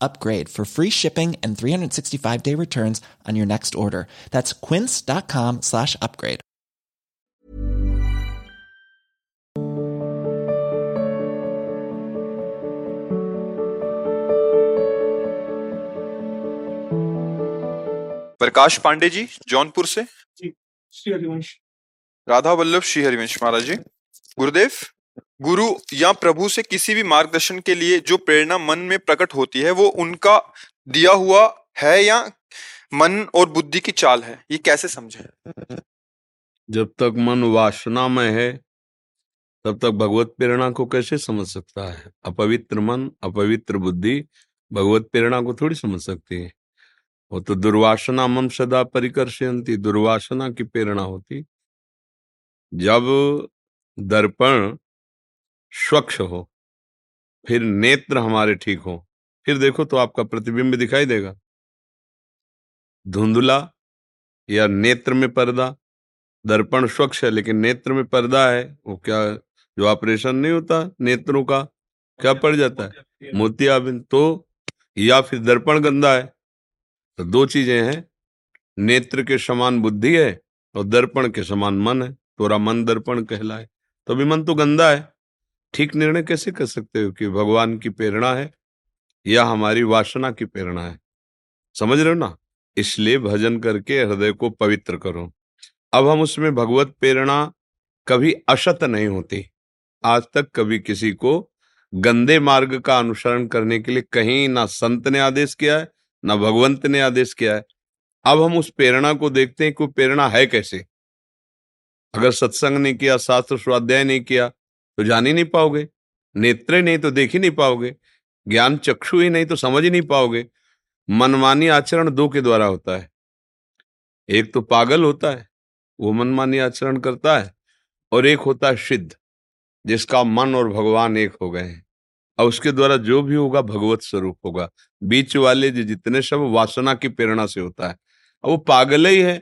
[0.00, 4.06] upgrade for free shipping and 365-day returns on your next order.
[4.30, 6.40] That's quince.com slash upgrade.
[18.42, 20.02] प्रकाश पांडे जी जौनपुर से
[20.38, 20.52] जी
[20.92, 21.56] श्री हरिवंश
[22.28, 23.74] राधा वल्लभ श्री हरिवंश महाराज जी
[24.38, 24.70] गुरुदेव
[25.41, 29.59] गुरु या प्रभु से किसी भी मार्गदर्शन के लिए जो प्रेरणा मन में प्रकट होती
[29.59, 30.53] है, वो उनका
[30.87, 32.31] दिया हुआ है या
[32.93, 34.45] मन और बुद्धि की चाल है?
[34.51, 35.25] ये कैसे समझे?
[36.69, 38.59] जब तक मन वासना में है,
[39.65, 42.11] तब तक भगवत प्रेरणा को कैसे समझ सकता है?
[42.25, 44.25] अपवित्र मन, अपवित्र बुद्धि,
[44.73, 46.53] भगवत प्रेरणा को थोड़ी समझ सकती है।
[47.31, 51.45] वो तो दुर्वासना मन सदा परिकर्षयंती दुर्वासना की प्रेरणा होती।
[52.73, 53.01] जब
[53.99, 54.77] दर्पण
[55.73, 56.47] स्वच्छ हो,
[57.45, 59.03] फिर नेत्र हमारे ठीक हो,
[59.47, 61.35] फिर देखो तो आपका प्रतिबिंब दिखाई देगा।
[63.05, 63.57] धुंधला
[64.49, 65.75] या नेत्र में पर्दा,
[66.45, 69.33] दर्पण स्वच्छ है लेकिन नेत्र में पर्दा है, वो क्या,
[69.77, 71.61] जो ऑपरेशन नहीं होता नेत्रों का,
[72.19, 73.31] क्या पड़ जाता है?
[73.33, 74.47] मोतियाबिंद तो
[74.97, 76.23] या फिर दर्पण गंदा है
[77.19, 78.03] तो दो चीज़ें हैं,
[78.77, 80.39] नेत्र के समान बुद्धि है
[80.75, 83.67] और दर्पण के समान मन है तोरा मन दर्पण कहलाए
[84.07, 85.16] तो अभी मन तो गंदा है।
[85.73, 88.53] ठीक निर्णय कैसे कर सकते हो कि भगवान की प्रेरणा है
[89.27, 90.99] या हमारी वासना की प्रेरणा है?
[91.79, 92.37] समझ रहे हो ना?
[92.77, 95.33] इसलिए भजन करके हृदय को पवित्र करो।
[95.93, 97.53] अब हम उसमें भगवत प्रेरणा
[98.07, 99.45] कभी अशत नहीं होती।
[100.03, 101.51] आज तक कभी किसी को
[101.93, 105.91] गंदे मार्ग का अनुसरण करने के लिए कहीं ना संत ने आदेश किया है,
[106.25, 107.63] ना भगवंत ने आदेश किया है।
[108.25, 110.85] अब हम उस प्रेरणा को देखते हैं कि प्रेरणा है कैसे?
[112.13, 114.51] अगर सत्संग नहीं किया, शास्त्र स्वाध्याय नहीं किया
[114.97, 115.87] तो जान ही नहीं पाओगे।
[116.35, 117.95] नेत्र नहीं तो देख ही नहीं पाओगे।
[118.47, 120.45] ज्ञान चक्षु ही नहीं तो समझ ही नहीं पाओगे।
[121.09, 123.09] मनमानी आचरण दो के द्वारा होता है।
[124.29, 125.47] एक तो पागल होता है,
[125.99, 127.53] वो मनमानी आचरण करता है,
[128.11, 129.15] और एक होता है सिद्ध,
[129.85, 131.85] जिसका मन और भगवान एक हो गए हैं।
[132.39, 134.69] और उसके द्वारा जो भी होगा भगवत स्वरूप होगा।
[135.01, 137.93] बीच वाले जो जितने सब वासना की प्रेरणा से होता है।
[138.43, 139.41] अब वो पागल ही है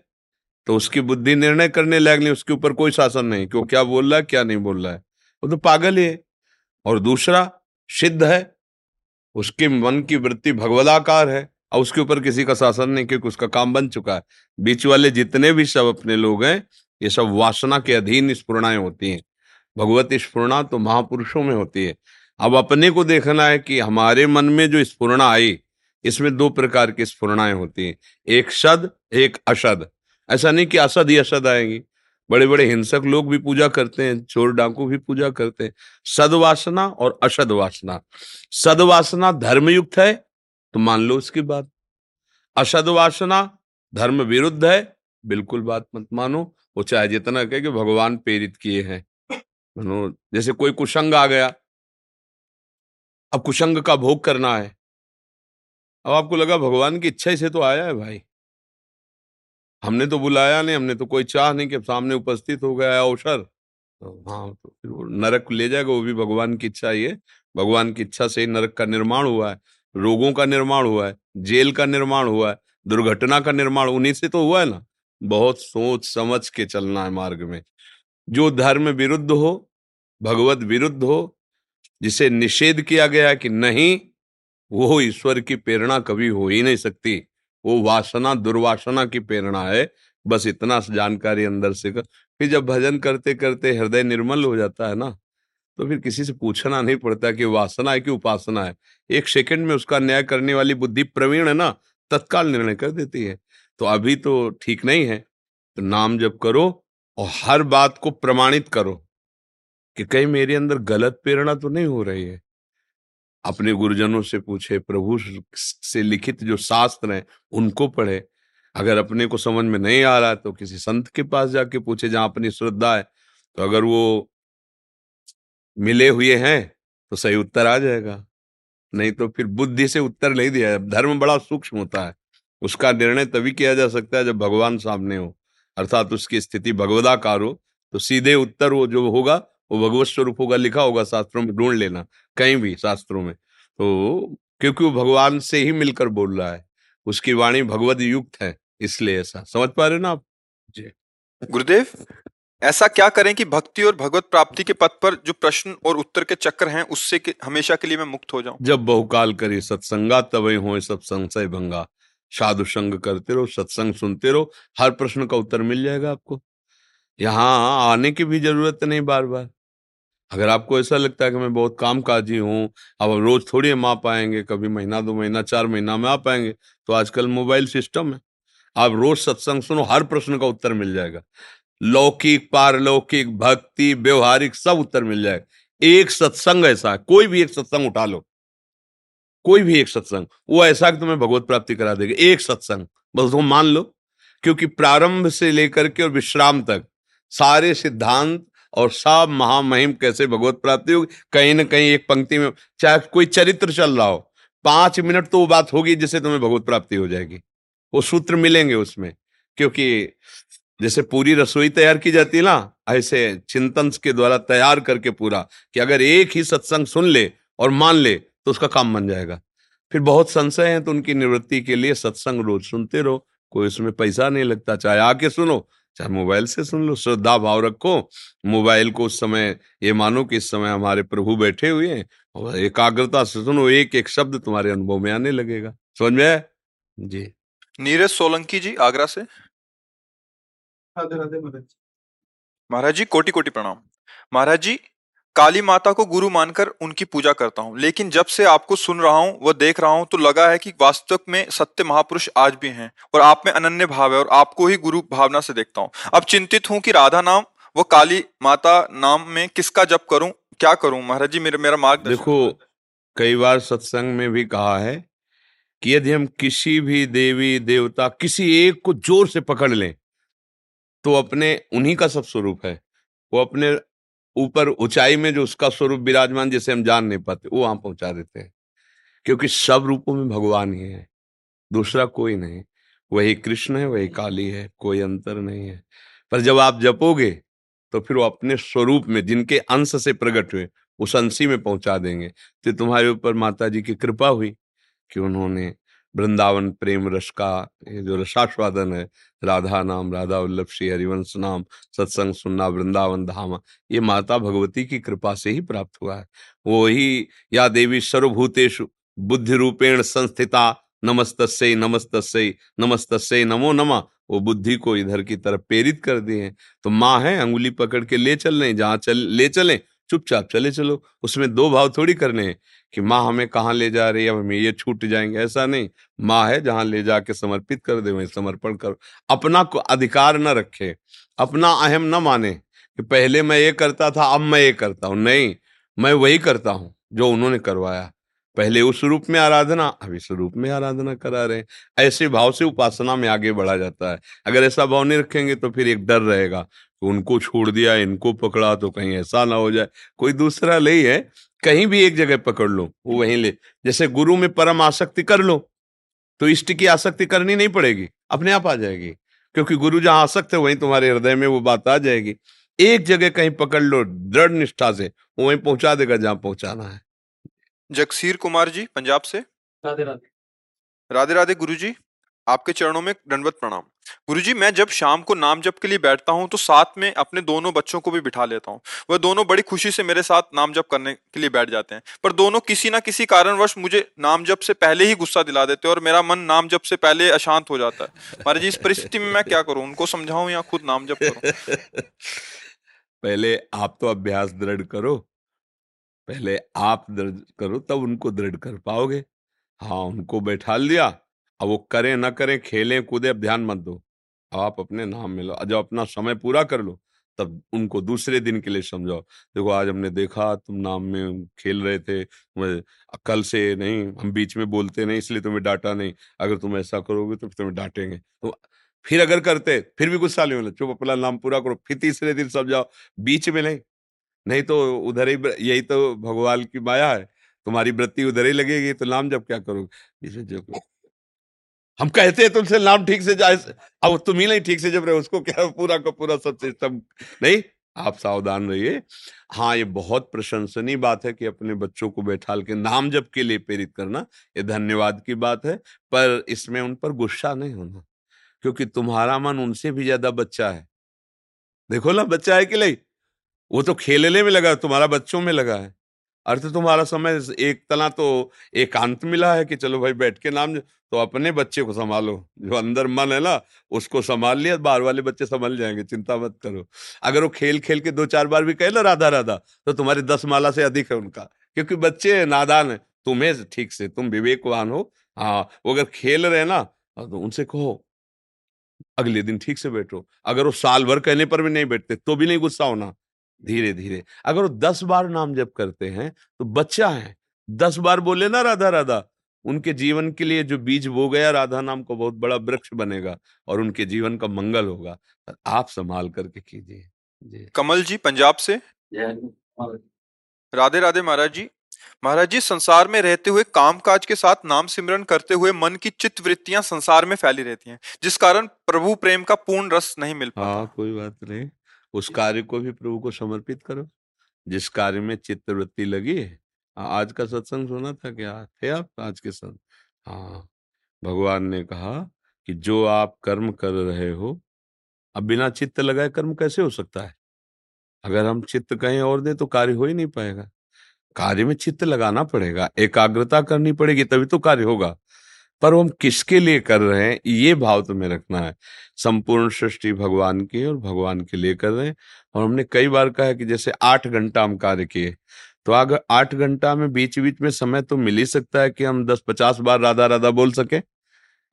[0.67, 4.09] तो उसकी बुद्धि निर्णय करने लग नहीं, उसके ऊपर कोई शासन नहीं, क्यों, क्या बोल
[4.09, 5.04] रहा है, क्या नहीं बोल रहा है।
[5.45, 6.17] वो तो पागल ही
[6.85, 7.51] और दूसरा,
[7.89, 8.55] सिद्ध है,
[9.35, 13.47] उसके मन की वृत्ति भगवदाकार है और उसके ऊपर किसी का शासन नहीं, क्योंकि उसका
[13.47, 14.21] काम बन चुका है।
[14.59, 16.67] बीच वाले जितने भी सब अपने लोग हैं,
[17.01, 19.21] ये सब वासना के अधीन स्पूर्णाएँ होती हैं।
[19.77, 21.95] भगवत स्पूर्णा तो महापुरुषों में होती है।
[22.39, 25.59] अब अपने को देखना है कि हमारे मन में जो स्पूर्णा आई,
[26.03, 27.97] इसमें दो प्रकार की स्फुरणाएँ होती हैं,
[28.27, 29.89] एक शद एक अशद
[30.29, 31.81] ऐसा नहीं कि असद ही असद आएँगी।
[32.29, 35.73] बड़े बड़े हिंसक लोग भी पूजा करते हैं, चोर डाकू भी पूजा करते हैं।
[36.05, 38.01] सदवासना और अशद वासना
[38.53, 40.13] सदवासना धर्मयुक्त है
[40.73, 41.69] तो मान लो उसकी बात।
[42.55, 43.41] अशद वासना
[43.93, 46.43] धर्म विरुद्ध है, बिल्कुल बात मत मानो।
[46.77, 51.53] वो चाहे जितना कहे कि भगवान प्रेरित किए हैं। मानो, जैसे कोई कुशंग आ गया।
[53.33, 54.75] अब कुशंग का भोग करना है।
[56.05, 58.21] अब आपको लगा भगवान की इच्छा से तो आया है भाई।
[59.85, 63.37] हमने तो बुलाया नहीं, हमने तो कोई चाह नहीं कि सामने उपस्थित हो गया अवसर
[64.01, 67.19] तो हाँ तो फिर वो नरक ले जाएगा, वो भी भगवान की इच्छा ही है।
[67.55, 69.59] भगवान की इच्छा से ही नरक का निर्माण हुआ है,
[69.95, 74.27] रोगों का निर्माण हुआ है, जेल का निर्माण हुआ है, दुर्घटना का निर्माण, उन्हीं से
[74.27, 74.85] तो हुआ है ना?
[75.21, 77.63] बहुत सोच समझ के चलना है मार्ग में।
[78.29, 79.69] जो धर्म विरुद्ध हो,
[80.21, 81.37] भगवत विरुद्ध हो,
[82.01, 83.99] जिसे निषेध किया गया कि नहीं,
[84.71, 87.21] वो ईश्वर की प्रेरणा कभी हो ही नहीं सकती।
[87.65, 89.89] वो वासना, दुर्वासना की प्रेरणा है।
[90.25, 92.01] बस इतना जानकारी अंदर से कर
[92.39, 95.09] फिर जब भजन करते करते हृदय निर्मल हो जाता है ना
[95.79, 98.75] तो फिर किसी से पूछना नहीं पड़ता कि वासना है कि उपासना है।
[99.09, 101.69] एक सेकंड में उसका न्याय करने वाली बुद्धि प्रवीण है ना,
[102.11, 103.37] तत्काल निर्णय कर देती है।
[103.79, 105.17] तो अभी तो ठीक नहीं है।
[105.77, 106.65] तो नाम जब करो
[107.17, 108.95] और हर बात को प्रमाणित करो
[109.97, 112.41] कि कहीं मेरे अंदर गलत प्रेरणा तो नहीं हो रही है।
[113.45, 115.17] अपने गुरुजनों से पूछे, प्रभु
[115.55, 118.23] से लिखित जो शास्त्र हैं, उनको पढ़े।
[118.75, 122.09] अगर अपने को समझ में नहीं आ रहा तो किसी संत के पास जाके पूछे
[122.09, 123.03] जहाँ अपनी श्रद्धा है
[123.57, 124.29] तो अगर वो
[125.77, 126.71] मिले हुए हैं
[127.11, 128.25] तो सही उत्तर आ जाएगा।
[128.93, 132.13] नहीं तो फिर बुद्धि से उत्तर नहीं दिया धर्म बड़ा सूक्ष्म होता है।
[132.61, 135.35] उसका निर्णय तभी किया जा सकता है जब भगवान सामने हो।
[135.77, 137.51] अर्थात उसकी स्थिति भगवदाकार हो
[137.93, 139.37] तो सीधे उत्तर वो जो होगा
[139.71, 142.05] वो भगवत स्वरूप होगा लिखा होगा शास्त्रों में ढूंढ लेना
[142.37, 146.65] कहीं भी शास्त्रों में। तो क्योंकि वो भगवान से ही मिलकर बोल रहा है
[147.07, 150.23] उसकी वाणी भगवत युक्त है इसलिए ऐसा। समझ पा रहे हो ना आप?
[150.75, 150.89] जी।
[151.51, 151.85] गुरुदेव
[152.61, 156.23] ऐसा क्या करें कि भक्ति और भगवत प्राप्ति के पथ पर जो प्रश्न और उत्तर
[156.23, 158.57] के चक्र हैं उससे के, हमेशा के लिए मैं मुक्त हो जाऊँ?
[158.61, 161.85] जब बहुकाल करे सत्संगा तब हो सब संशय भंगा।
[162.31, 166.41] साधु संग करते रहो सत्संग सुनते रहो हर प्रश्न का उत्तर मिल जाएगा आपको।
[167.19, 169.49] यहाँ आने की भी ज़रूरत नहीं बार बार
[170.31, 172.69] अगर आपको ऐसा लगता है कि मैं बहुत काम काजी हूँ,
[173.01, 176.55] अब रोज थोड़ी हम आ पाएँगे, कभी महीना, दो महीना, चार महीना में आ पाएँगे
[176.89, 178.19] तो आजकल मोबाइल सिस्टम है।
[178.75, 181.21] आप रोज सत्संग सुनो, हर प्रश्न का उत्तर मिल जाएगा।
[181.81, 185.45] लौकिक, पारलौकिक, भक्ति, व्यवहारिक सब उत्तर मिल जाएगा।
[185.81, 188.25] एक सत्संग ऐसा है, कोई भी एक सत्संग उठा लो।
[189.45, 192.85] कोई भी एक सत्संग, वो ऐसा कि तुम्हें भगवत प्राप्ति करा देगा। एक सत्संग,
[193.15, 193.83] बस वो मान लो,
[194.43, 196.85] क्योंकि प्रारंभ से लेकर के और विश्राम तक
[197.31, 201.15] सारे सिद्धांत और सब महामहिम कैसे भगवत प्राप्ति होगी?
[201.33, 204.17] कहीं ना कहीं एक पंक्ति में चाहे कोई चरित्र चल रहा हो,
[204.65, 207.39] पाँच मिनट तो वो बात होगी जिससे तुम्हें भगवत प्राप्ति हो जाएगी।
[207.93, 209.13] वो सूत्र मिलेंगे उसमें,
[209.57, 210.07] क्योंकि
[210.79, 215.47] जैसे पूरी रसोई तैयार की जाती है ना, ऐसे चिंतन के द्वारा तैयार करके पूरा,
[215.73, 219.39] कि अगर एक ही सत्संग सुन ले और मान ले तो उसका काम बन जाएगा।
[219.91, 223.91] फिर बहुत संशय है तो उनकी निवृत्ति के लिए सत्संग रोज सुनते रहो, कोई उसमें
[223.93, 228.09] पैसा नहीं लगता, चाहे आके सुनो चाहे मोबाइल से सुन लो श्रद्धा भाव रखो।
[228.45, 232.57] मोबाइल को उस समय ये मानो कि इस समय हमारे प्रभु बैठे हुए हैं और
[232.57, 236.43] एकाग्रता से सुनो एक एक शब्द तुम्हारे अनुभव में आने लगेगा। समझ में
[236.99, 237.33] जी।
[237.79, 239.21] नीरज सोलंकी जी आगरा से।
[242.71, 243.77] महाराज जी। कोटि कोटि प्रणाम।
[244.33, 244.79] महाराज जी
[245.35, 249.15] काली माता को गुरु मानकर उनकी पूजा करता हूँ। लेकिन जब से आपको सुन रहा
[249.15, 252.69] हूँ व देख रहा हूँ तो लगा है कि वास्तव में सत्य महापुरुष आज भी
[252.69, 255.89] हैं और आप में अनन्य भाव है और आपको ही गुरु भावना से देखता हूँ।
[256.13, 257.43] अब चिंतित हूँ कि राधा नाम
[257.75, 261.01] व काली माता नाम में किसका जप करूँ, क्या करूँ?
[261.01, 262.51] महाराज जी, मेरा मेरा मार्ग देखो,
[263.17, 264.95] कई बार सत्संग में भी कहा है
[265.83, 269.93] कि यदि हम किसी भी देवी, देवता, किसी एक को ज़ोर से पकड़ लें
[271.05, 272.79] तो अपने, उन्हीं का सब स्वरूप है।
[273.33, 273.73] वो अपने
[274.37, 278.11] ऊपर ऊंचाई में जो उसका स्वरूप विराजमान जिसे हम जान नहीं पाते, वो वहाँ पहुँचा
[278.11, 278.53] देते हैं।
[279.25, 281.07] क्योंकि सब रूपों में भगवान ही है।
[281.73, 282.63] दूसरा कोई नहीं।
[283.13, 285.83] वही कृष्ण है, वही काली है, कोई अंतर नहीं है।
[286.31, 287.31] पर जब आप जपोगे
[287.93, 291.97] तो फिर वो अपने स्वरूप में जिनके अंश से प्रकट हुए, उस अंशी में पहुँचा
[291.97, 292.29] देंगे।
[292.63, 294.51] तो तुम्हारे ऊपर माता जी की कृपा हुई
[295.13, 295.75] कि उन्होंने
[296.15, 299.07] वृंदावन प्रेम रस का, ये जो रसास्वादन है,
[299.43, 301.65] राधा नाम, राधा वल्लभ, श्री हरिवंश नाम,
[301.97, 303.59] सत्संग सुनना, वृंदावन धाम,
[303.91, 306.27] ये माता भगवती की कृपा से ही प्राप्त हुआ है।
[306.65, 314.75] वो ही, या देवी सर्वभूतेषु बुद्धि रूपेण संस्थिता, नमस्तस्य नमस्तस्य नमस्तस्य, नमो नमः, वो बुद्धि
[314.75, 316.49] को इधर की तरफ़ प्रेरित कर दिए
[316.83, 320.71] तो माँ है, अंगुली पकड़ के ले चल रहे जहाँ चल, ले चले चुपचाप चले
[320.71, 322.55] चलो। उसमें दो भाव थोड़ी करने हैं
[322.93, 326.47] कि माँ हमें कहाँ ले जा रही है, हमें ये छूट जाएँगे। ऐसा नहीं। माँ
[326.49, 328.97] है जहाँ ले जाके समर्पित कर दे, वहीं समर्पण करो।
[329.29, 330.95] अपना को अधिकार न रखे,
[331.39, 335.17] अपना अहम न माने कि पहले मैं ये करता था, अब मैं ये करता हूँ।
[335.17, 335.55] नहीं,
[335.97, 338.11] मैं वही करता हूँ जो उन्होंने करवाया।
[338.57, 341.65] पहले उस रूप में आराधना अब इस रूप में आराधना करा रहे हैं।
[341.97, 345.69] ऐसे भाव से उपासना में आगे बढ़ा जाता है। अगर ऐसा भाव नहीं रखेंगे तो
[345.69, 349.71] फिर एक डर रहेगा कि उनको छोड़ दिया, इनको पकड़ा तो कहीं ऐसा ना हो
[349.71, 351.19] जाए। कोई दूसरा ले है
[351.63, 353.53] कहीं भी एक जगह पकड़ लो, वो वहीं ले।
[353.85, 355.57] जैसे गुरु में परम आसक्ति कर लो
[356.41, 359.09] तो इष्ट की आसक्ति करनी नहीं पड़ेगी, अपने आप आ जाएगी।
[359.55, 362.35] क्योंकि गुरु जहाँ आसक्त है, वहीं तुम्हारे हृदय में वो बात आ जाएगी।
[362.79, 366.99] एक जगह कहीं पकड़ लो, दृढ़ निष्ठा से वहीं पहुँचा देगा जहाँ पहुंचाना है।
[367.91, 369.39] जगसीर कुमार जी पंजाब से।
[369.83, 370.29] राधे राधे।
[371.11, 371.95] राधे राधे गुरु जी
[372.47, 373.81] आपके चरणों में दंडवत प्रणाम।
[374.27, 377.41] गुरुजी मैं जब शाम को नाम जप के लिए बैठता हूँ तो साथ में अपने
[377.41, 380.73] दोनों बच्चों को भी बिठा लेता हूँ। वह दोनों बड़ी खुशी से मेरे साथ नाम
[380.73, 384.43] जप करने के लिए बैठ जाते हैं। पर दोनों किसी ना किसी कारणवश मुझे नाम
[384.43, 387.29] जप से पहले ही गुस्सा दिला देते हैं और मेरा मन नाम जप से पहले
[387.29, 389.83] अशांत हो जाता है। महाराज जी इस परिस्थिति में मैं क्या करूँ?
[389.83, 391.51] उनको समझाऊं या खुद नाम जप करूँ?
[393.23, 395.27] पहले आप तो अभ्यास दृढ़ करो
[396.27, 399.23] पहले आप दृढ़ करो, तब उनको दृढ़ कर पाओगे।
[399.81, 401.07] हाँ उनको बैठा लिया।
[401.59, 404.01] अब वो करें ना करें, खेलें कूदे, अब ध्यान मत दो।
[404.51, 406.99] आप अपने नाम में लो। जब अपना समय पूरा कर लो,
[407.39, 411.81] तब उनको दूसरे दिन के लिए समझाओ। देखो, आज हमने देखा, तुम नाम में खेल
[411.83, 412.23] रहे थे
[413.25, 416.99] कल से नहीं, हम बीच में बोलते नहीं, इसलिए तुम्हें डांटा नहीं। अगर तुम ऐसा
[417.01, 418.57] करोगे तो तुम्हें डांटेंगे। तो
[419.05, 422.33] फिर अगर करते, फिर भी गुस्सा नहीं होना चुप अपना नाम पूरा करो, फिर तीसरे
[422.33, 422.89] दिन समझाओ।
[423.19, 423.79] बीच में नहीं।
[424.45, 427.23] नहीं तो उधर ही यही तो भगवान की माया है
[427.67, 430.43] तुम्हारी वृत्ति उधर ही लगेगी तो नाम जब क्या करोगे?
[430.43, 430.63] जो
[431.99, 433.55] हम कहते हैं तुमसे नाम ठीक से जाए
[434.03, 437.01] अब तुम ही नहीं ठीक से जब रहे उसको क्या पूरा का पूरा सब सिस्टम
[437.43, 437.61] नहीं
[437.95, 439.01] आप सावधान रहिए।
[439.53, 443.43] हाँ ये बहुत प्रशंसनीय बात है कि अपने बच्चों को बैठाल के नाम जब के
[443.43, 444.25] लिए प्रेरित करना
[444.55, 445.75] ये धन्यवाद की बात है
[446.13, 448.03] पर इसमें उन पर गुस्सा नहीं होना
[448.63, 450.87] क्योंकि तुम्हारा मन उनसे भी ज़्यादा बच्चा है।
[451.89, 452.95] देखो ना बच्चा है कि नहीं?
[453.71, 455.93] वो तो खेलने में लगा, तुम्हारा बच्चों में लगा है।
[456.45, 458.25] अर्थ तुम्हारा समय एक तना तो
[458.75, 462.75] एकांत मिला है कि चलो भाई बैठ के नाम तो अपने बच्चे को संभालो। जो
[462.75, 463.59] अंदर मन है ना,
[463.91, 466.85] उसको संभाल लिया, बाहर वाले बच्चे संभाल जाएँगे, चिंता मत करो।
[467.23, 469.55] अगर वो खेल खेल के दो चार बार भी कहे ना, राधा राधा
[469.87, 474.07] तो तुम्हारे दस माला से अधिक है उनका। क्योंकि बच्चे नादान है, तुम्हें ठीक से,
[474.07, 476.81] तुम विवेकवान हो। हाँ वो अगर खेल रहे ना
[477.17, 478.03] तो उनसे कहो,
[479.17, 482.35] अगले दिन ठीक से बैठो। अगर वो साल भर कहने पर भी नहीं बैठते तो
[482.35, 483.13] भी नहीं गुस्सा होना।
[483.63, 487.35] धीरे धीरे अगर वो दस बार नाम जप करते हैं तो बच्चा है।
[487.67, 489.23] दस बार बोले ना राधा राधा
[489.65, 493.37] उनके जीवन के लिए जो बीज बो गया राधा नाम को बहुत बड़ा वृक्ष बनेगा
[493.67, 495.17] और उनके जीवन का मंगल होगा।
[495.67, 498.75] आप संभाल करके कीजिए। कमल जी पंजाब से।
[500.73, 501.69] राधे राधे महाराज जी।
[502.23, 505.95] महाराज जी संसार में रहते हुए काम काज के साथ नाम सिमरन करते हुए मन
[505.95, 510.15] की चित्त वृत्तियाँ संसार में फैली रहती हैं जिस कारण प्रभु प्रेम का पूर्ण रस
[510.19, 511.69] नहीं मिल पाता। हाँ कोई बात नहीं।
[512.15, 514.07] उस कार्य को भी प्रभु को समर्पित करो।
[514.67, 516.59] जिस कार्य में चित्त वृत्ति लगी है
[516.97, 518.65] आज का सत्संग सुना था क्या?
[518.65, 519.77] थे आप आज के संग
[520.25, 520.67] हाँ।
[521.23, 522.19] भगवान ने कहा
[522.67, 524.59] कि जो आप कर्म कर रहे हो,
[525.35, 527.35] अब बिना चित्त लगाए कर्म कैसे हो सकता है?
[528.23, 530.69] अगर हम चित्त कहीं और दे तो कार्य हो ही नहीं पाएगा।
[531.35, 535.17] कार्य में चित्त लगाना पड़ेगा, एकाग्रता करनी पड़ेगी, तभी तो कार्य होगा।
[535.81, 538.75] पर हम किसके लिए कर रहे हैं, ये भाव तुम्हें रखना है।
[539.17, 542.15] संपूर्ण सृष्टि भगवान की और भगवान के लिए कर रहे हैं।
[542.55, 545.35] और हमने कई बार कहा है कि जैसे आठ घंटा हम कार्य किए
[545.85, 549.03] तो अगर आठ घंटा में बीच बीच में समय तो मिल ही सकता है कि
[549.03, 551.01] हम दस पचास बार राधा राधा बोल सके।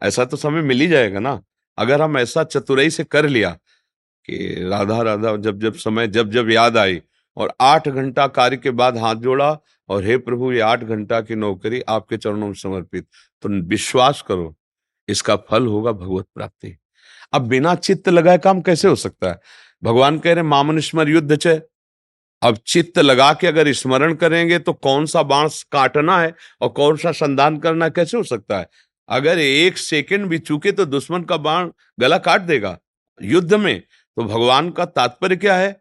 [0.02, 1.40] ऐसा तो समय मिल ही जाएगा ना।
[1.78, 3.50] अगर हम ऐसा चतुराई से कर लिया
[4.28, 4.38] कि
[4.70, 7.00] राधा राधा जब जब समय जब जब याद आई
[7.36, 9.52] और आठ घंटा कार्य के बाद हाथ जोड़ा
[9.92, 13.06] और हे प्रभु, ये आठ घंटा की नौकरी आपके चरणों में समर्पित।
[13.42, 14.54] तो विश्वास करो,
[15.08, 16.76] इसका फल होगा भगवत प्राप्ति।
[17.32, 19.40] अब बिना चित्त लगाए काम कैसे हो सकता है?
[19.82, 21.60] भगवान कह रहे मामन स्मर युद्ध चे
[22.42, 26.96] अब चित्त लगा के अगर स्मरण करेंगे तो कौन सा बाँस काटना है और कौन
[26.96, 28.68] सा संधान करना कैसे हो सकता है?
[29.08, 31.70] अगर एक सेकंड भी चूके तो दुश्मन का बाण
[32.00, 32.78] गला काट देगा
[33.20, 35.72] युद्ध में। तो भगवान का तात्पर्य क्या है?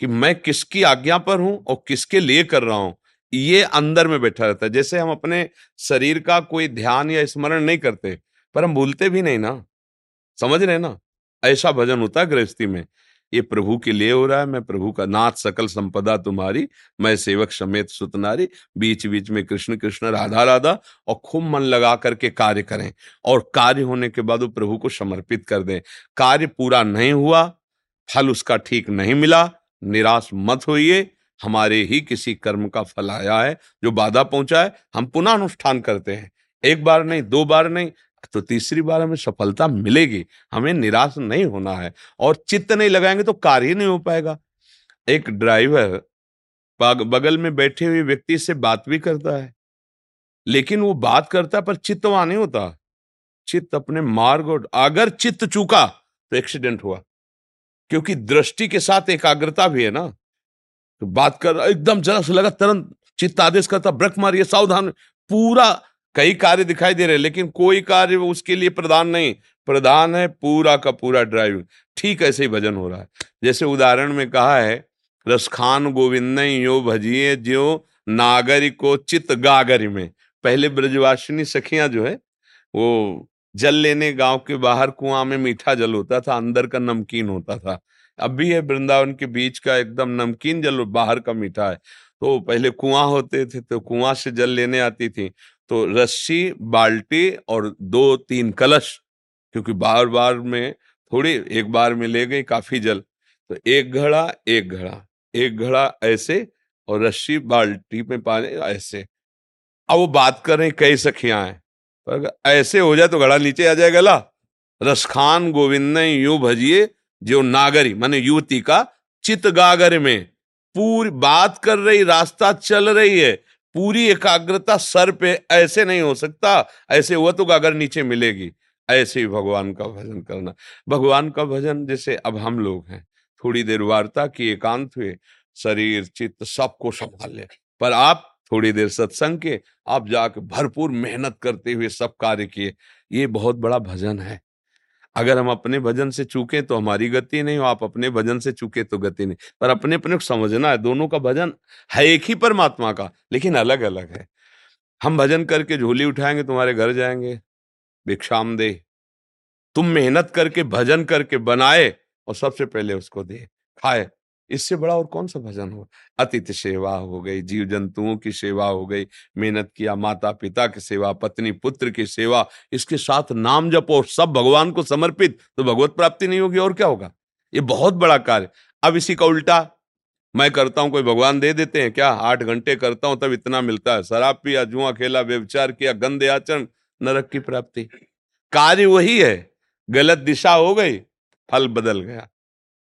[0.00, 2.96] कि मैं किसकी आज्ञा पर हूँ और किसके लिए कर रहा हूँ?
[3.32, 7.64] ये अंदर में बैठा रहता है। जैसे हम अपने शरीर का कोई ध्यान या स्मरण
[7.64, 8.18] नहीं करते,
[8.54, 9.64] पर हम भूलते भी नहीं ना।
[10.38, 10.98] समझ रहे ना?
[11.42, 12.84] ऐसा भजन होता है गृहस्थी में,
[13.32, 16.68] ये प्रभु के लिए हो रहा है, मैं प्रभु का नाथ, सकल संपदा तुम्हारी,
[17.00, 20.78] मैं सेवक समेत सुतनारी बीच बीच में कृष्ण कृष्ण, राधा राधा,
[21.08, 22.92] और खूब मन लगा करके कार्य करें,
[23.24, 25.80] और कार्य होने के बाद वो प्रभु को समर्पित कर दें।
[26.16, 27.44] कार्य पूरा नहीं हुआ,
[28.08, 29.50] फल उसका ठीक नहीं मिला,
[29.84, 34.72] निराश मत होइए हमारे ही किसी कर्म का फल आया है, जो बाधा पहुँचा है,
[34.94, 36.30] हम पुनः अनुष्ठान करते हैं।
[36.64, 37.90] एक बार नहीं, दो बार नहीं
[38.32, 43.22] तो तीसरी बार हमें सफलता मिलेगी, हमें निराश नहीं होना है और चित्त नहीं लगाएँगे
[43.22, 44.38] तो कार्य नहीं हो पाएगा।
[45.08, 46.00] एक ड्राइवर
[46.80, 49.52] बगल में बैठे हुए व्यक्ति से बात भी करता है,
[50.46, 52.76] लेकिन वो बात करता है पर चित्त वहाँ नहीं होता।
[53.48, 57.02] चित्त अपने मार्ग और, अगर चित्त चूका तो एक्सीडेंट हुआ,
[57.90, 60.12] क्योंकि दृष्टि के साथ एकाग्रता भी है ना।
[61.02, 64.90] तो बात कर, एकदम जरा से लगा, तुरंत चित्त आदेश करता, ब्रक मारिए सावधान,
[65.30, 65.70] पूरा
[66.14, 69.34] कई कार्य दिखाई दे रहे लेकिन कोई कार्य उसके लिए प्रधान नहीं
[69.68, 71.64] प्रधान है पूरा का पूरा ड्राइविंग
[71.96, 73.08] ठीक ऐसे ही भजन हो रहा है।
[73.44, 74.84] जैसे उदाहरण में कहा है
[75.26, 80.10] रसखान गोविंद यो भजिए ज्यो नागरिक को चित गागरी में।
[80.44, 82.14] पहले ब्रजवासिनी सखियाँ जो है,
[82.74, 87.28] वो जल लेने गाँव के बाहर कुआँ में मीठा जल होता था, अंदर का नमकीन
[87.28, 87.78] होता था।
[88.18, 92.38] अब भी है वृंदावन के बीच का एकदम नमकीन जल बाहर का मीठा है। तो
[92.40, 95.28] पहले कुआँ होते थे तो कुआँ से जल लेने आती थी।
[95.70, 98.98] तो रस्सी, बाल्टी और दो तीन कलश,
[99.54, 100.72] क्योंकि बार बार में
[101.12, 102.98] थोड़ी एक बार में ले गई काफ़ी जल।
[103.50, 105.04] तो एक घड़ा एक घड़ा
[105.34, 106.46] एक घड़ा ऐसे
[106.88, 109.04] और रस्सी, बाल्टी में पानी ऐसे।
[109.88, 111.60] अब वो बात कर कई सखियाँ हैं।
[112.06, 114.16] पर ऐसे हो जाए तो घड़ा नीचे आ जाएगा, ला।
[114.80, 116.84] रसखान गोविंद यू भजिए
[117.24, 118.86] जो नागरी, माने युवती का
[119.24, 120.24] चित गागर में
[120.74, 123.32] पूरी बात कर रही, रास्ता चल रही है,
[123.74, 128.52] पूरी एकाग्रता सर पे ऐसे नहीं हो सकता, ऐसे हुआ तो गागर नीचे मिलेगी।
[128.90, 130.54] ऐसे ही भगवान का भजन करना।
[130.88, 133.06] भगवान का भजन, जैसे अब हम लोग हैं,
[133.44, 135.16] थोड़ी देर वार्ता की, एकांत हुए,
[135.56, 137.46] शरीर, चित्त सबको संभाल ले।
[137.80, 142.74] पर आप थोड़ी देर सत्संग के, आप जाके भरपूर मेहनत करते हुए सब कार्य किए,
[143.12, 144.40] ये बहुत बड़ा भजन है।
[145.16, 148.52] अगर हम अपने भजन से चूके तो हमारी गति नहीं हो आप अपने भजन से
[148.52, 151.52] चूके तो गति नहीं। पर अपने अपने को समझना है, दोनों का भजन
[151.90, 154.26] है एक ही परमात्मा का, लेकिन अलग अलग है।
[155.00, 157.40] हम भजन करके झोली उठाएँगे, तुम्हारे घर जाएँगे,
[158.06, 158.82] भिक्षाम दे।
[159.76, 161.94] तुम मेहनत करके, भजन करके बनाए,
[162.28, 163.48] और सबसे पहले उसको दे,
[163.82, 164.10] खाए।
[164.50, 165.86] इससे बड़ा और कौन सा भजन हो?
[166.18, 169.06] अतिथि सेवा हो गई जीव जंतुओं की सेवा हो गई,
[169.38, 174.32] मेहनत किया माता पिता की सेवा, पत्नी, पुत्र की सेवा, इसके साथ नाम जपो, सब
[174.32, 177.12] भगवान को समर्पित तो भगवत प्राप्ति नहीं होगी, और क्या होगा?
[177.52, 178.48] ये बहुत बड़ा कार्य।
[178.82, 179.70] अब इसी का उल्टा,
[180.34, 182.08] मैं करता हूँ, कोई भगवान दे देते हैं, क्या?
[182.08, 186.28] आठ घंटे करता हूँ, तब इतना मिलता है। शराब पिया, जुआ खेला व्यविचार किया, गंदे
[186.28, 186.66] आचरण,
[187.00, 187.84] नरक की प्राप्ति।
[188.52, 189.50] कार्य वही है,
[189.88, 190.98] गलत दिशा हो गई,
[191.48, 192.28] फल बदल गया।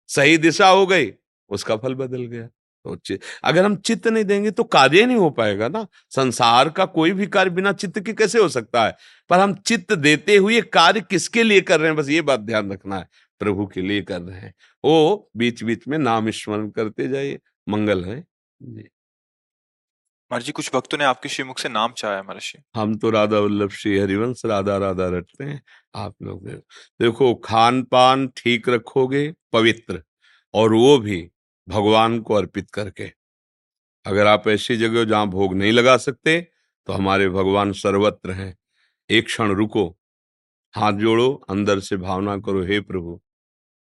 [0.09, 1.11] सही दिशा हो गई
[1.51, 2.47] उसका फल बदल गया।
[2.85, 7.11] तो अगर हम चित्त नहीं देंगे तो कार्य नहीं हो पाएगा ना। संसार का कोई
[7.11, 8.95] भी कार्य बिना चित्त के कैसे हो सकता है?
[9.29, 11.97] पर हम चित्त देते हुए कार्य किसके लिए कर रहे हैं?
[11.97, 13.07] बस ये बात ध्यान रखना है।
[13.39, 14.53] प्रभु के लिए कर रहे हैं।
[14.85, 18.25] वो बीच बीच में नाम स्मरण करते जाइए। मंगल है।
[18.61, 18.87] जी।
[20.33, 23.97] जी कुछ भक्तों ने आपके श्रीमुख से नाम चाहा महर्षि। हम तो राधा वल्लभ श्री
[23.97, 25.63] हरिवंश राधा राधा रटते हैं।
[25.95, 30.03] आप लोग देखो खान पान ठीक रखोगे पवित्र।
[30.53, 31.29] और वो भी
[31.71, 33.11] भगवान को अर्पित करके।
[34.05, 36.39] अगर आप ऐसी जगह जहाँ भोग नहीं लगा सकते
[36.87, 38.55] तो हमारे भगवान सर्वत्र हैं।
[39.09, 39.87] एक क्षण रुको,
[40.75, 43.19] हाथ जोड़ो, अंदर से भावना करो, हे प्रभु,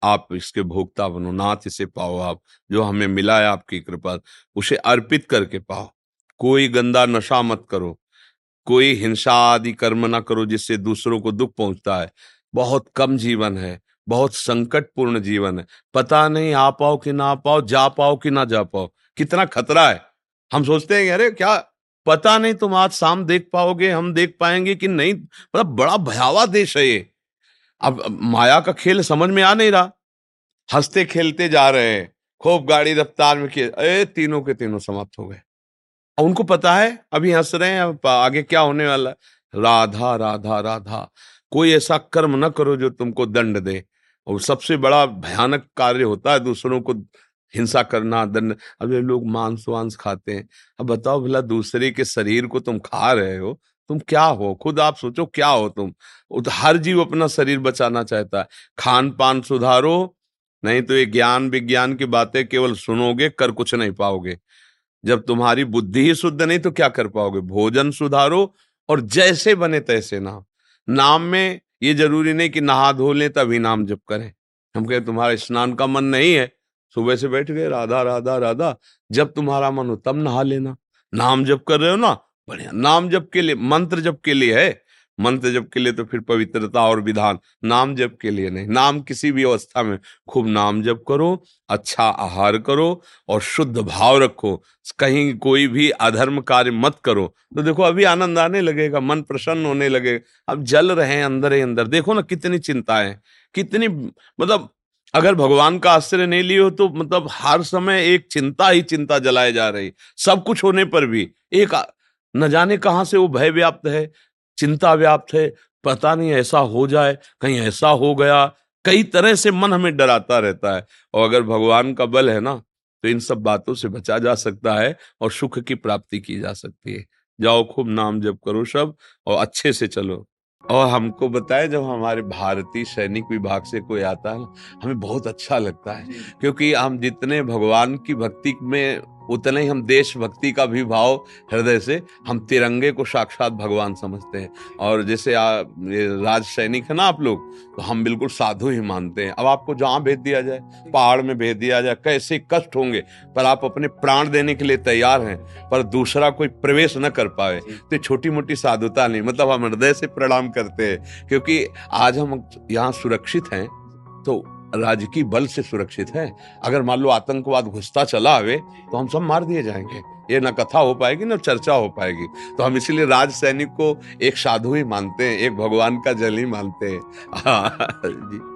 [0.02, 4.18] आप इसके भोक्ता बनो, नाथ इसे पाओ आप, जो हमें मिला है आपकी कृपा,
[4.56, 5.88] उसे अर्पित करके पाओ।
[6.40, 7.98] कोई गंदा नशा मत करो,
[8.66, 12.10] कोई हिंसा आदि कर्म ना करो, जिससे दूसरों को दुख पहुँचता है।
[12.54, 17.34] बहुत कम जीवन है बहुत संकटपूर्ण जीवन है। पता नहीं आ पाओ कि ना आ
[17.34, 20.02] पाओ जा पाओ कि ना जा पाओ कितना खतरा है।
[20.52, 21.56] हम सोचते हैं अरे क्या,
[22.06, 26.46] पता नहीं तुम आज शाम देख पाओगे, हम देख पाएँगे कि नहीं मतलब बड़ा भयावह
[26.46, 27.10] देश है ये।
[27.80, 29.92] अब माया का खेल समझ में आ नहीं रहा।
[30.74, 35.28] हँसते खेलते जा रहे हैं। खूब गाड़ी रफ्तार में अरे तीनों के तीनों समाप्त हो
[35.28, 35.40] गए।
[36.18, 39.10] उनको पता है, अभी हंस रहे हैं, अब आगे क्या होने वाला
[39.54, 41.10] राधा राधा राधा,
[41.52, 43.84] कोई ऐसा कर्म न करो जो तुमको दंड दे।
[44.26, 46.92] और सबसे बड़ा भयानक कार्य होता है दूसरों को
[47.54, 50.48] हिंसा करना, दंड। अब ये लोग मांस वांस खाते हैं।
[50.80, 54.54] अब बताओ भला दूसरे के शरीर को तुम खा रहे हो, तुम क्या हो?
[54.54, 55.90] खुद आप सोचो क्या हो तुम?
[55.90, 60.16] तो हर जीव अपना शरीर बचाना चाहता है। खान पान सुधारो,
[60.64, 64.38] नहीं तो ये ज्ञान विज्ञान की बातें केवल सुनोगे, कर कुछ नहीं पाओगे।
[65.04, 67.40] जब तुम्हारी बुद्धि ही शुद्ध नहीं तो क्या कर पाओगे?
[67.40, 68.54] भोजन सुधारो
[68.88, 70.44] और जैसे बने तैसे नाम।
[70.88, 74.32] नाम में ये ज़रूरी नहीं कि नहा धो लें तभी नाम जप करें।
[74.76, 76.52] हम कहे, तुम्हारे स्नान का मन नहीं है,
[76.94, 78.76] सुबह से बैठ गए, राधा राधा राधा,
[79.12, 80.76] जब तुम्हारा मन हो तब नहा लेना।
[81.14, 82.18] नाम जप कर रहे हो ना?
[82.48, 84.85] बढ़िया, नाम जप के लिए, मंत्र जप के लिए है।
[85.18, 89.00] मंत्र जप के लिए तो फिर पवित्रता और विधान, नाम जप के लिए नहीं। नाम
[89.00, 89.98] किसी भी अवस्था में,
[90.28, 94.56] खूब नाम जप करो अच्छा आहार करो और शुद्ध भाव रखो।
[94.98, 97.26] कहीं कोई भी अधर्म कार्य मत करो।
[97.56, 101.52] तो देखो, अभी आनंद आने लगेगा, मन प्रसन्न होने लगेगा। अब जल रहे हैं अंदर
[101.52, 103.14] ही अंदर। देखो ना, कितनी चिंताएँ,
[103.54, 104.68] कितनी मतलब
[105.14, 109.52] अगर भगवान का आश्रय नहीं लियो तो मतलब हर समय एक चिंता ही चिंता जलाए
[109.52, 111.74] जा रही। सब कुछ होने पर भी, एक
[112.34, 114.10] न जाने कहाँ से वो भय व्याप्त है।
[114.58, 115.48] चिंता व्याप्त है
[115.84, 118.44] पता नहीं ऐसा हो जाए कहीं ऐसा हो गया।
[118.84, 122.54] कई तरह से मन हमें डराता रहता है और अगर भगवान का बल है ना
[123.04, 126.52] तो इन सब बातों से बचा जा सकता है और सुख की प्राप्ति की जा
[126.52, 127.04] सकती है।
[127.38, 128.94] जाओ खूब नाम जप करो सब
[129.26, 130.26] और अच्छे से चलो।
[130.64, 134.46] और हमको बताए जब हमारे भारतीय सैनिक विभाग से कोई आता है
[134.82, 136.06] हमें बहुत अच्छा लगता है।
[136.40, 141.14] क्योंकि हम जितने भगवान की भक्ति में उतने ही हम देशभक्ति का भी भाव
[141.52, 144.48] हृदय से हम तिरंगे को साक्षात भगवान समझते हैं।
[144.80, 149.32] और जैसे राज सैनिक है ना आप लोग तो हम बिल्कुल साधु ही मानते हैं।
[149.32, 150.60] अब आपको जहाँ भेज दिया जाए,
[150.92, 153.02] पहाड़ में भेज दिया जाए, कैसे कष्ट होंगे,
[153.36, 155.36] पर आप अपने प्राण देने के लिए तैयार हैं,
[155.70, 157.60] पर दूसरा कोई प्रवेश न कर पाए
[157.90, 162.42] तो छोटी मोटी साधुता नहीं मतलब हम हृदय से प्रणाम करते हैं, क्योंकि आज हम
[162.70, 163.66] यहाँ सुरक्षित हैं
[164.26, 164.42] तो
[164.74, 166.30] राजकीय बल से सुरक्षित है।
[166.64, 168.56] अगर मान लो आतंकवाद घुसता चला आवे
[168.92, 172.26] तो हम सब मार दिए जाएँगे। ये ना कथा हो पाएगी ना चर्चा हो पाएगी।
[172.58, 176.38] तो हम इसीलिए राज सैनिक को एक साधु ही मानते हैं एक भगवान का जल
[176.38, 177.00] ही मानते हैं।
[177.34, 178.55] हाँ, जी।